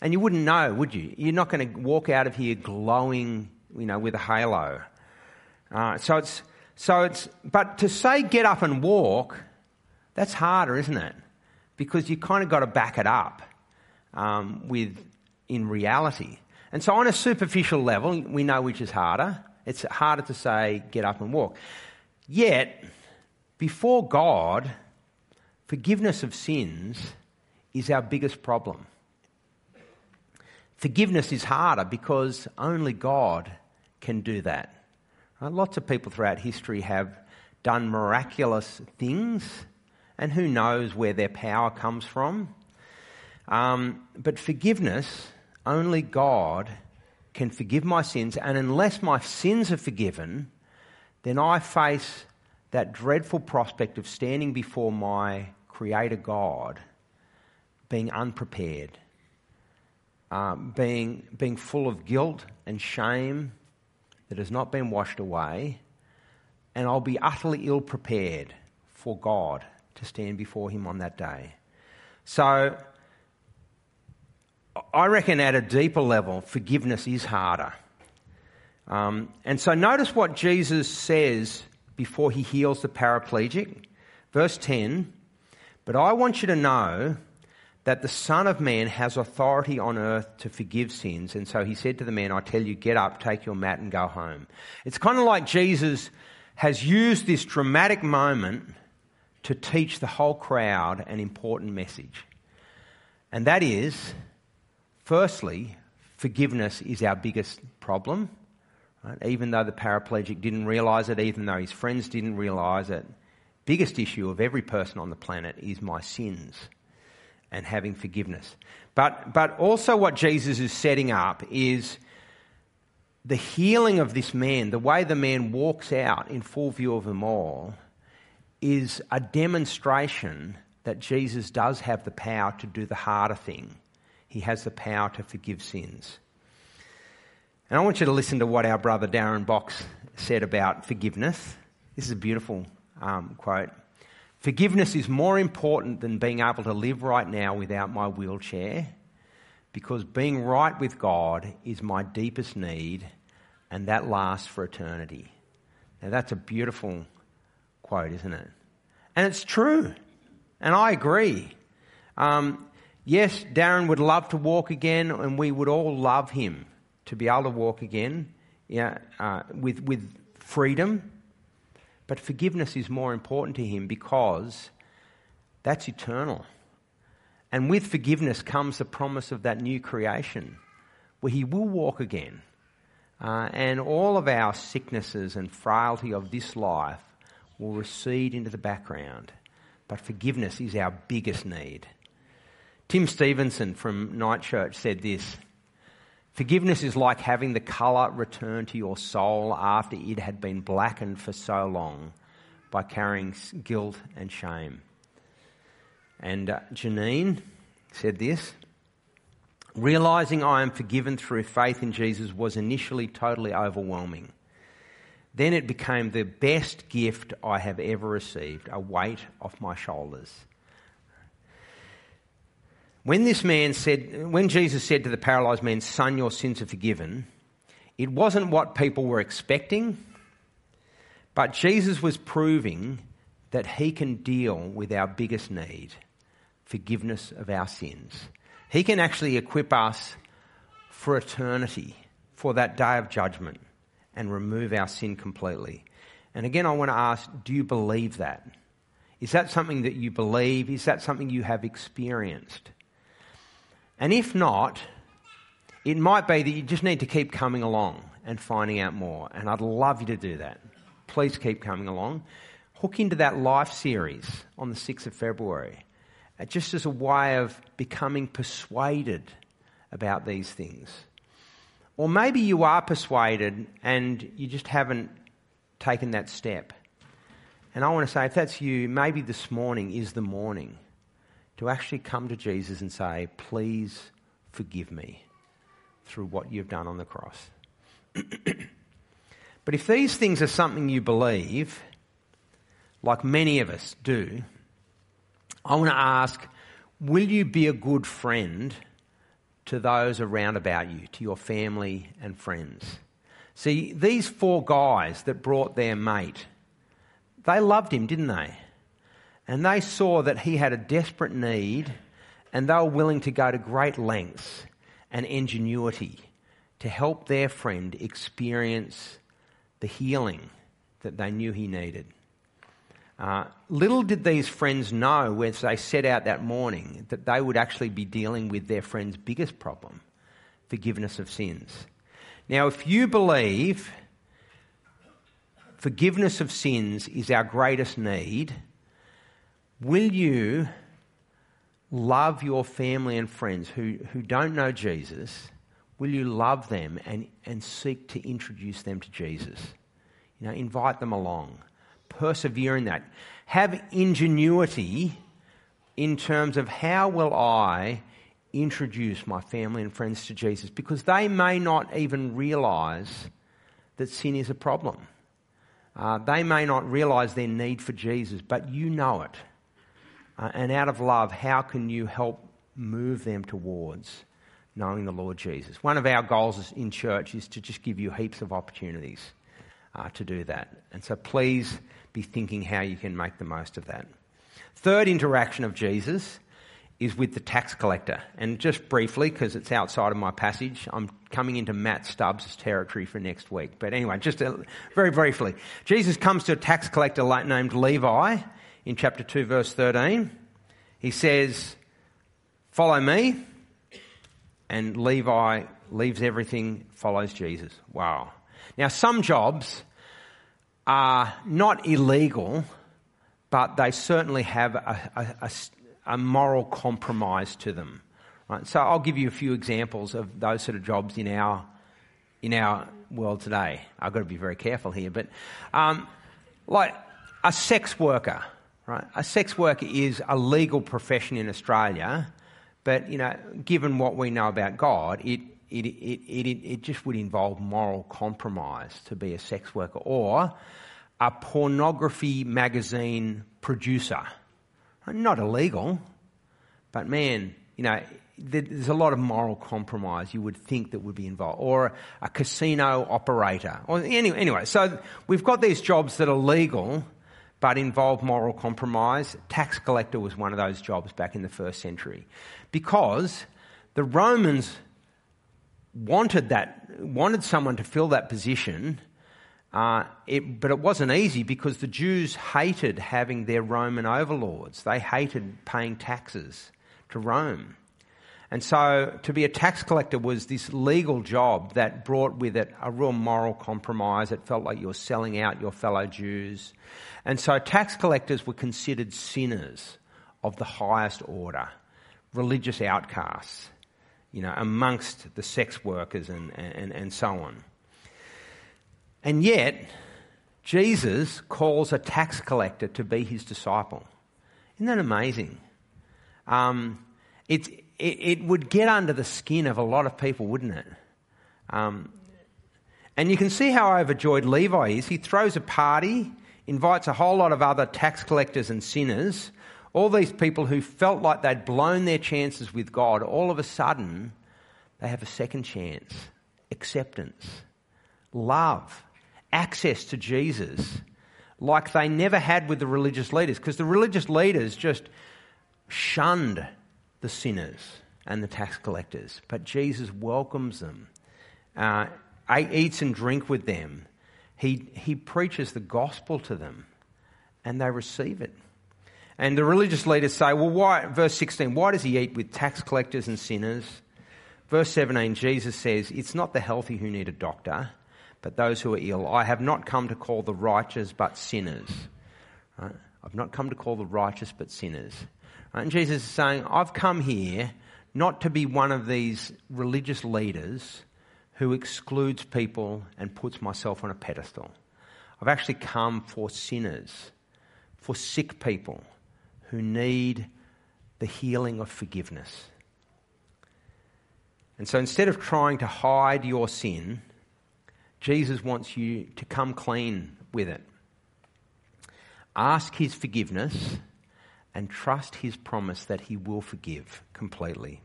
[0.00, 1.12] and you wouldn't know, would you?
[1.16, 4.80] You're not going to walk out of here glowing, you know, with a halo.
[5.72, 6.42] Uh, so it's,
[6.76, 9.36] so it's, but to say get up and walk,
[10.14, 11.16] that's harder, isn't it?
[11.76, 13.42] Because you kind of got to back it up
[14.14, 14.98] um, with,
[15.48, 16.38] in reality.
[16.72, 19.44] And so on a superficial level, we know which is harder.
[19.66, 21.56] It's harder to say get up and walk.
[22.26, 22.84] Yet,
[23.58, 24.70] before God,
[25.66, 27.12] forgiveness of sins
[27.72, 28.86] is our biggest problem.
[30.76, 33.50] Forgiveness is harder because only God
[34.00, 34.84] can do that.
[35.40, 35.52] Right?
[35.52, 37.16] Lots of people throughout history have
[37.62, 39.44] done miraculous things,
[40.18, 42.54] and who knows where their power comes from.
[43.48, 45.28] Um, but forgiveness,
[45.66, 46.68] only God
[47.32, 50.50] can forgive my sins, and unless my sins are forgiven,
[51.22, 52.24] then I face
[52.70, 56.78] that dreadful prospect of standing before my Creator God
[57.88, 58.98] being unprepared,
[60.30, 63.52] um, being, being full of guilt and shame
[64.28, 65.80] that has not been washed away,
[66.74, 68.54] and I'll be utterly ill prepared
[68.92, 69.64] for God
[69.96, 71.54] to stand before Him on that day.
[72.24, 72.76] So,
[74.92, 77.72] I reckon at a deeper level, forgiveness is harder.
[78.88, 81.62] Um, and so notice what Jesus says
[81.96, 83.84] before he heals the paraplegic.
[84.32, 85.12] Verse 10
[85.84, 87.16] But I want you to know
[87.84, 91.34] that the Son of Man has authority on earth to forgive sins.
[91.34, 93.78] And so he said to the man, I tell you, get up, take your mat,
[93.78, 94.46] and go home.
[94.84, 96.10] It's kind of like Jesus
[96.56, 98.74] has used this dramatic moment
[99.44, 102.24] to teach the whole crowd an important message.
[103.30, 104.14] And that is,
[105.04, 105.76] firstly,
[106.16, 108.30] forgiveness is our biggest problem.
[109.02, 109.18] Right?
[109.26, 113.06] Even though the paraplegic didn't realize it, even though his friends didn't realize it,
[113.66, 116.56] biggest issue of every person on the planet is my sins
[117.50, 118.56] and having forgiveness.
[118.94, 121.98] But, but also, what Jesus is setting up is
[123.24, 127.04] the healing of this man, the way the man walks out in full view of
[127.04, 127.74] them all,
[128.60, 133.74] is a demonstration that Jesus does have the power to do the harder thing.
[134.34, 136.18] He has the power to forgive sins.
[137.70, 139.80] And I want you to listen to what our brother Darren Box
[140.16, 141.54] said about forgiveness.
[141.94, 142.66] This is a beautiful
[143.00, 143.70] um, quote.
[144.40, 148.88] Forgiveness is more important than being able to live right now without my wheelchair
[149.72, 153.06] because being right with God is my deepest need
[153.70, 155.30] and that lasts for eternity.
[156.02, 157.06] Now, that's a beautiful
[157.82, 158.50] quote, isn't it?
[159.14, 159.94] And it's true.
[160.60, 161.52] And I agree.
[162.16, 162.66] Um,
[163.04, 166.66] yes, Darren would love to walk again, and we would all love him
[167.06, 168.34] to be able to walk again
[168.68, 171.10] yeah, uh, with, with freedom.
[172.06, 174.70] But forgiveness is more important to him because
[175.62, 176.44] that's eternal.
[177.50, 180.58] And with forgiveness comes the promise of that new creation
[181.20, 182.42] where he will walk again.
[183.20, 187.00] Uh, and all of our sicknesses and frailty of this life
[187.58, 189.32] will recede into the background.
[189.88, 191.86] But forgiveness is our biggest need.
[192.88, 195.36] Tim Stevenson from Night Church said this
[196.32, 201.20] Forgiveness is like having the colour return to your soul after it had been blackened
[201.20, 202.12] for so long
[202.70, 204.82] by carrying guilt and shame.
[206.18, 207.40] And uh, Janine
[207.92, 208.52] said this
[209.76, 214.32] Realizing I am forgiven through faith in Jesus was initially totally overwhelming.
[215.34, 220.32] Then it became the best gift I have ever received, a weight off my shoulders.
[223.04, 226.66] When this man said, when Jesus said to the paralyzed man, Son, your sins are
[226.66, 227.26] forgiven,
[227.98, 229.98] it wasn't what people were expecting,
[231.34, 232.98] but Jesus was proving
[233.50, 235.94] that he can deal with our biggest need
[236.64, 238.18] forgiveness of our sins.
[238.70, 240.16] He can actually equip us
[240.90, 241.94] for eternity,
[242.34, 243.60] for that day of judgment
[244.16, 245.84] and remove our sin completely.
[246.34, 248.48] And again, I want to ask do you believe that?
[249.20, 250.70] Is that something that you believe?
[250.70, 252.70] Is that something you have experienced?
[253.98, 254.80] And if not,
[255.84, 259.28] it might be that you just need to keep coming along and finding out more.
[259.32, 260.60] And I'd love you to do that.
[261.06, 262.24] Please keep coming along.
[262.74, 264.26] Hook into that life series
[264.58, 265.78] on the 6th of February,
[266.40, 269.30] uh, just as a way of becoming persuaded
[269.92, 270.90] about these things.
[271.96, 275.10] Or maybe you are persuaded and you just haven't
[275.78, 276.72] taken that step.
[277.74, 280.78] And I want to say, if that's you, maybe this morning is the morning
[281.56, 284.10] to actually come to Jesus and say, Please
[284.52, 285.24] forgive me
[286.06, 287.50] through what you've done on the cross.
[289.64, 291.82] but if these things are something you believe,
[293.02, 294.42] like many of us do,
[295.64, 296.46] I want to ask,
[297.00, 298.74] will you be a good friend
[299.66, 302.98] to those around about you, to your family and friends.
[303.54, 306.46] See, these four guys that brought their mate,
[307.44, 308.56] they loved him, didn't they?
[309.46, 311.92] And they saw that he had a desperate need,
[312.52, 314.64] and they were willing to go to great lengths
[315.10, 316.18] and ingenuity
[316.80, 319.18] to help their friend experience
[319.80, 320.50] the healing
[321.00, 322.06] that they knew he needed.
[323.18, 327.56] Uh, little did these friends know as they set out that morning that they would
[327.56, 330.00] actually be dealing with their friend's biggest problem
[330.68, 331.86] forgiveness of sins.
[332.48, 333.92] Now, if you believe
[335.76, 338.52] forgiveness of sins is our greatest need,
[339.84, 340.68] will you
[341.90, 345.48] love your family and friends who, who don't know Jesus?
[345.98, 349.60] Will you love them and, and seek to introduce them to Jesus?
[350.40, 351.58] You know, invite them along
[352.18, 353.02] persevere in that.
[353.46, 355.18] Have ingenuity
[355.96, 358.02] in terms of how will I
[358.52, 363.28] introduce my family and friends to Jesus because they may not even realize
[363.96, 365.06] that sin is a problem.
[365.96, 369.36] Uh, they may not realize their need for Jesus, but you know it.
[370.38, 372.40] Uh, and out of love, how can you help
[372.76, 374.24] move them towards
[374.74, 375.82] knowing the Lord Jesus?
[375.82, 379.20] One of our goals in church is to just give you heaps of opportunities
[379.94, 380.82] uh, to do that.
[380.92, 381.78] And so please
[382.12, 384.06] be thinking how you can make the most of that.
[384.76, 386.40] Third interaction of Jesus
[387.00, 388.22] is with the tax collector.
[388.38, 393.04] And just briefly, because it's outside of my passage, I'm coming into Matt Stubbs' territory
[393.04, 393.72] for next week.
[393.78, 394.40] But anyway, just
[394.94, 395.54] very briefly.
[395.84, 398.38] Jesus comes to a tax collector named Levi
[398.84, 400.30] in chapter 2, verse 13.
[400.98, 401.76] He says,
[402.70, 403.36] Follow me.
[404.68, 407.72] And Levi leaves everything, follows Jesus.
[407.92, 408.32] Wow.
[408.76, 409.82] Now, some jobs
[410.86, 412.64] are not illegal,
[413.50, 415.50] but they certainly have a, a,
[416.06, 418.02] a, moral compromise to them.
[418.48, 418.66] Right?
[418.66, 421.64] So I'll give you a few examples of those sort of jobs in our
[422.42, 423.80] in our world today.
[423.98, 425.28] I've got to be very careful here, but
[425.72, 426.06] um,
[426.66, 426.94] like
[427.42, 428.44] a sex worker,
[428.86, 429.04] Right?
[429.14, 432.32] A sex worker is a legal profession in Australia,
[432.84, 437.04] but you know, given what we know about God, it it, it, it, it just
[437.04, 440.52] would involve moral compromise to be a sex worker or
[441.20, 444.22] a pornography magazine producer.
[445.06, 445.98] Not illegal,
[446.92, 448.00] but man, you know,
[448.38, 452.28] there's a lot of moral compromise you would think that would be involved, or a
[452.28, 453.80] casino operator.
[453.86, 457.04] Or anyway, anyway, so we've got these jobs that are legal
[457.60, 459.36] but involved moral compromise.
[459.48, 462.26] Tax collector was one of those jobs back in the first century
[462.72, 463.44] because
[463.94, 464.76] the Romans
[465.94, 469.00] wanted that, wanted someone to fill that position.
[469.72, 474.84] Uh, it, but it wasn't easy because the Jews hated having their Roman overlords.
[474.84, 476.70] They hated paying taxes
[477.10, 477.76] to Rome.
[478.50, 482.72] And so to be a tax collector was this legal job that brought with it
[482.80, 484.32] a real moral compromise.
[484.32, 486.72] It felt like you were selling out your fellow Jews.
[487.24, 489.98] And so tax collectors were considered sinners
[490.42, 491.68] of the highest order,
[492.34, 493.70] religious outcasts,
[494.30, 497.64] you know, amongst the sex workers and, and, and so on.
[499.22, 499.88] And yet,
[500.62, 504.04] Jesus calls a tax collector to be his disciple.
[504.76, 505.58] Isn't that amazing?
[506.46, 507.04] Um,
[507.48, 510.86] it, it, it, would get under the skin of a lot of people, wouldn't it?
[511.70, 512.12] Um,
[513.16, 515.06] and you can see how overjoyed Levi is.
[515.06, 516.32] He throws a party,
[516.66, 519.52] invites a whole lot of other tax collectors and sinners,
[519.92, 523.62] all these people who felt like they'd blown their chances with God, all of a
[523.62, 524.32] sudden,
[524.98, 526.12] they have a second chance.
[526.72, 527.62] Acceptance,
[528.32, 529.04] love,
[529.52, 531.00] access to Jesus,
[531.60, 535.04] like they never had with the religious leaders, because the religious leaders just
[535.86, 536.66] shunned
[537.24, 537.80] the sinners
[538.26, 539.40] and the tax collectors.
[539.48, 541.08] But Jesus welcomes them,
[541.74, 542.08] uh,
[542.54, 544.06] eats and drink with them.
[544.56, 546.84] He, he preaches the gospel to them,
[547.64, 548.52] and they receive it.
[549.38, 552.82] And the religious leaders say, well, why, verse 16, why does he eat with tax
[552.82, 553.84] collectors and sinners?
[554.68, 557.88] Verse 17, Jesus says, It's not the healthy who need a doctor,
[558.42, 559.26] but those who are ill.
[559.26, 561.88] I have not come to call the righteous, but sinners.
[562.78, 562.94] Right?
[563.24, 565.14] I've not come to call the righteous, but sinners.
[565.74, 567.72] And Jesus is saying, I've come here
[568.14, 571.02] not to be one of these religious leaders
[571.54, 574.70] who excludes people and puts myself on a pedestal.
[575.42, 577.32] I've actually come for sinners,
[577.96, 579.02] for sick people
[579.70, 580.46] who need
[581.18, 582.66] the healing of forgiveness.
[584.78, 587.20] And so instead of trying to hide your sin,
[588.20, 590.82] Jesus wants you to come clean with it.
[592.54, 593.98] Ask his forgiveness
[594.74, 598.00] and trust his promise that he will forgive completely.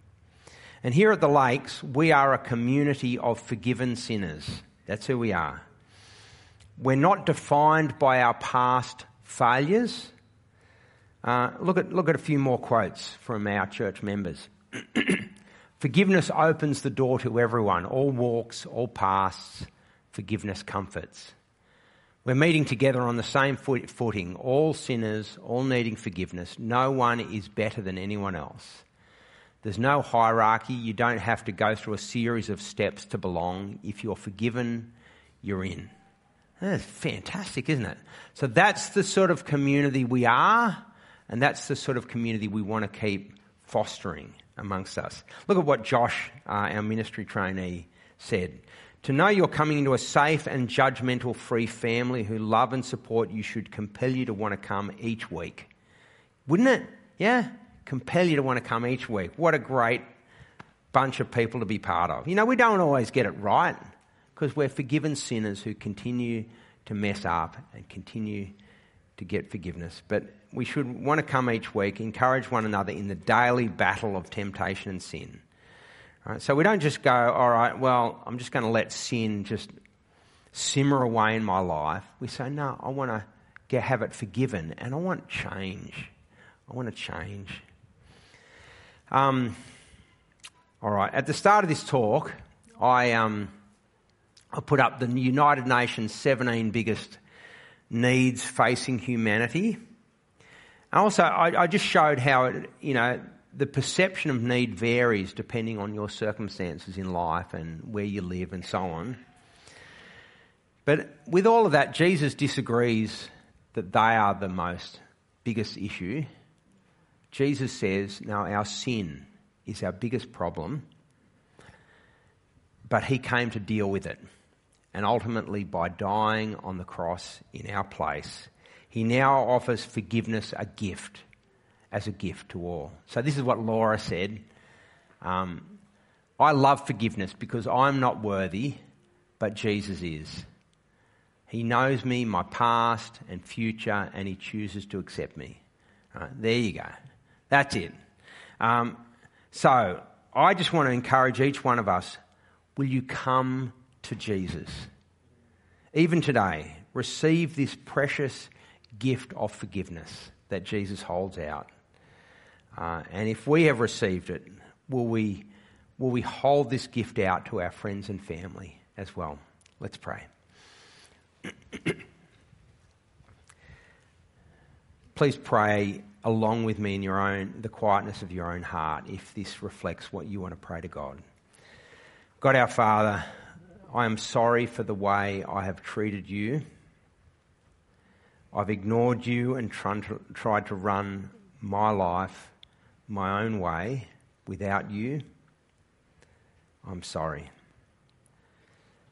[0.84, 4.62] And here at the Lakes, we are a community of forgiven sinners.
[4.86, 5.62] That's who we are.
[6.78, 10.12] We're not defined by our past failures.
[11.24, 14.48] Uh, look, at, look at a few more quotes from our church members.
[15.80, 19.66] Forgiveness opens the door to everyone, all walks, all pasts.
[20.12, 21.34] Forgiveness comforts.
[22.30, 26.60] We're meeting together on the same footing, all sinners, all needing forgiveness.
[26.60, 28.84] No one is better than anyone else.
[29.64, 30.76] There's no hierarchy.
[30.76, 33.80] You don't have to go through a series of steps to belong.
[33.82, 34.94] If you're forgiven,
[35.42, 35.90] you're in.
[36.62, 37.98] That's fantastic, isn't it?
[38.36, 40.78] So that's the sort of community we are,
[41.30, 45.24] and that's the sort of community we want to keep fostering amongst us.
[45.48, 47.88] Look at what Josh, uh, our ministry trainee,
[48.20, 48.60] said.
[49.04, 53.32] To know you're coming into a safe and judgmental free family who love and support
[53.32, 55.70] you should compel you to want to come each week.
[56.48, 56.84] Wouldn't it?
[57.18, 57.50] Yeah?
[57.86, 59.32] Compel you to want to come each week.
[59.38, 60.02] What a great
[60.92, 62.28] bunch of people to be part of.
[62.28, 63.76] You know, we don't always get it right
[64.36, 66.46] because we're forgiven sinners who continue
[66.86, 68.50] to mess up and continue
[69.18, 70.02] to get forgiveness.
[70.08, 74.18] But we should want to come each week, encourage one another in the daily battle
[74.18, 75.42] of temptation and sin.
[76.30, 79.46] Right, so we don't just go, all right, well, I'm just going to let sin
[79.46, 79.72] just
[80.52, 82.04] simmer away in my life.
[82.20, 83.26] We say, no, I want to
[83.68, 86.12] get, have it forgiven and I want change.
[86.70, 87.64] I want to change.
[89.10, 89.56] Um,
[90.84, 92.32] all right, at the start of this talk,
[92.80, 93.52] I, um,
[94.54, 97.18] I put up the United Nations 17 biggest
[97.90, 99.80] needs facing humanity.
[100.92, 103.20] And also, I, I just showed how it, you know,
[103.56, 108.54] the perception of need varies depending on your circumstances in life and where you live
[108.54, 109.18] and so on.
[110.86, 113.30] But with all of that, Jesus disagrees
[113.74, 115.00] that they are the most
[115.44, 116.26] biggest issue.
[117.32, 119.26] Jesus says, now our sin
[119.66, 120.88] is our biggest problem,
[122.88, 124.20] but he came to deal with it.
[124.94, 128.50] And ultimately, by dying on the cross in our place,
[128.90, 131.20] He now offers forgiveness a gift,
[131.92, 132.92] as a gift to all.
[133.08, 134.40] So this is what Laura said.
[135.22, 135.80] Um,
[136.40, 138.76] I love forgiveness because I'm not worthy,
[139.40, 140.46] but Jesus is.
[141.48, 145.62] He knows me, my past and future, and He chooses to accept me.
[146.14, 146.86] Right, there you go.
[147.50, 147.92] That's it.
[148.60, 148.98] Um,
[149.52, 150.02] so
[150.34, 152.18] I just want to encourage each one of us
[152.78, 153.74] will you come
[154.04, 154.70] to Jesus?
[155.94, 158.50] Even today, receive this precious
[158.98, 161.70] gift of forgiveness that Jesus holds out.
[162.78, 164.48] Uh, and if we have received it,
[164.88, 165.46] will we,
[165.98, 169.40] will we hold this gift out to our friends and family as well?
[169.80, 170.24] Let's pray.
[175.16, 179.34] Please pray along with me in your own the quietness of your own heart if
[179.34, 181.18] this reflects what you want to pray to God.
[182.40, 183.24] God our Father,
[183.94, 186.62] I am sorry for the way I have treated you.
[188.54, 191.30] I've ignored you and tried to run
[191.62, 192.50] my life
[193.10, 194.08] my own way
[194.48, 195.22] without you.
[196.88, 197.50] I'm sorry.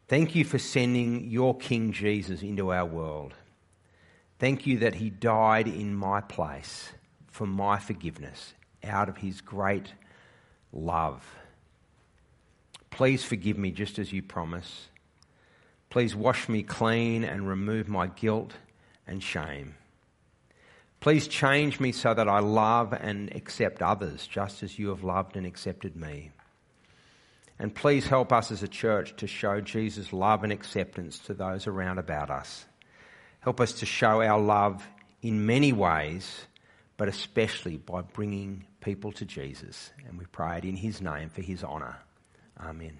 [0.07, 3.33] Thank you for sending your King Jesus into our world.
[4.39, 6.91] Thank you that he died in my place
[7.27, 9.93] for my forgiveness out of his great
[10.71, 11.23] love.
[12.89, 14.87] Please forgive me just as you promise.
[15.89, 18.53] Please wash me clean and remove my guilt
[19.05, 19.75] and shame.
[21.07, 25.37] Please change me so that I love and accept others just as you have loved
[25.37, 26.31] and accepted me.
[27.57, 31.65] And please help us as a church to show Jesus' love and acceptance to those
[31.65, 32.65] around about us.
[33.39, 34.85] Help us to show our love
[35.21, 36.41] in many ways,
[36.97, 39.91] but especially by bringing people to Jesus.
[40.09, 41.95] And we pray it in his name for his honour.
[42.59, 42.99] Amen.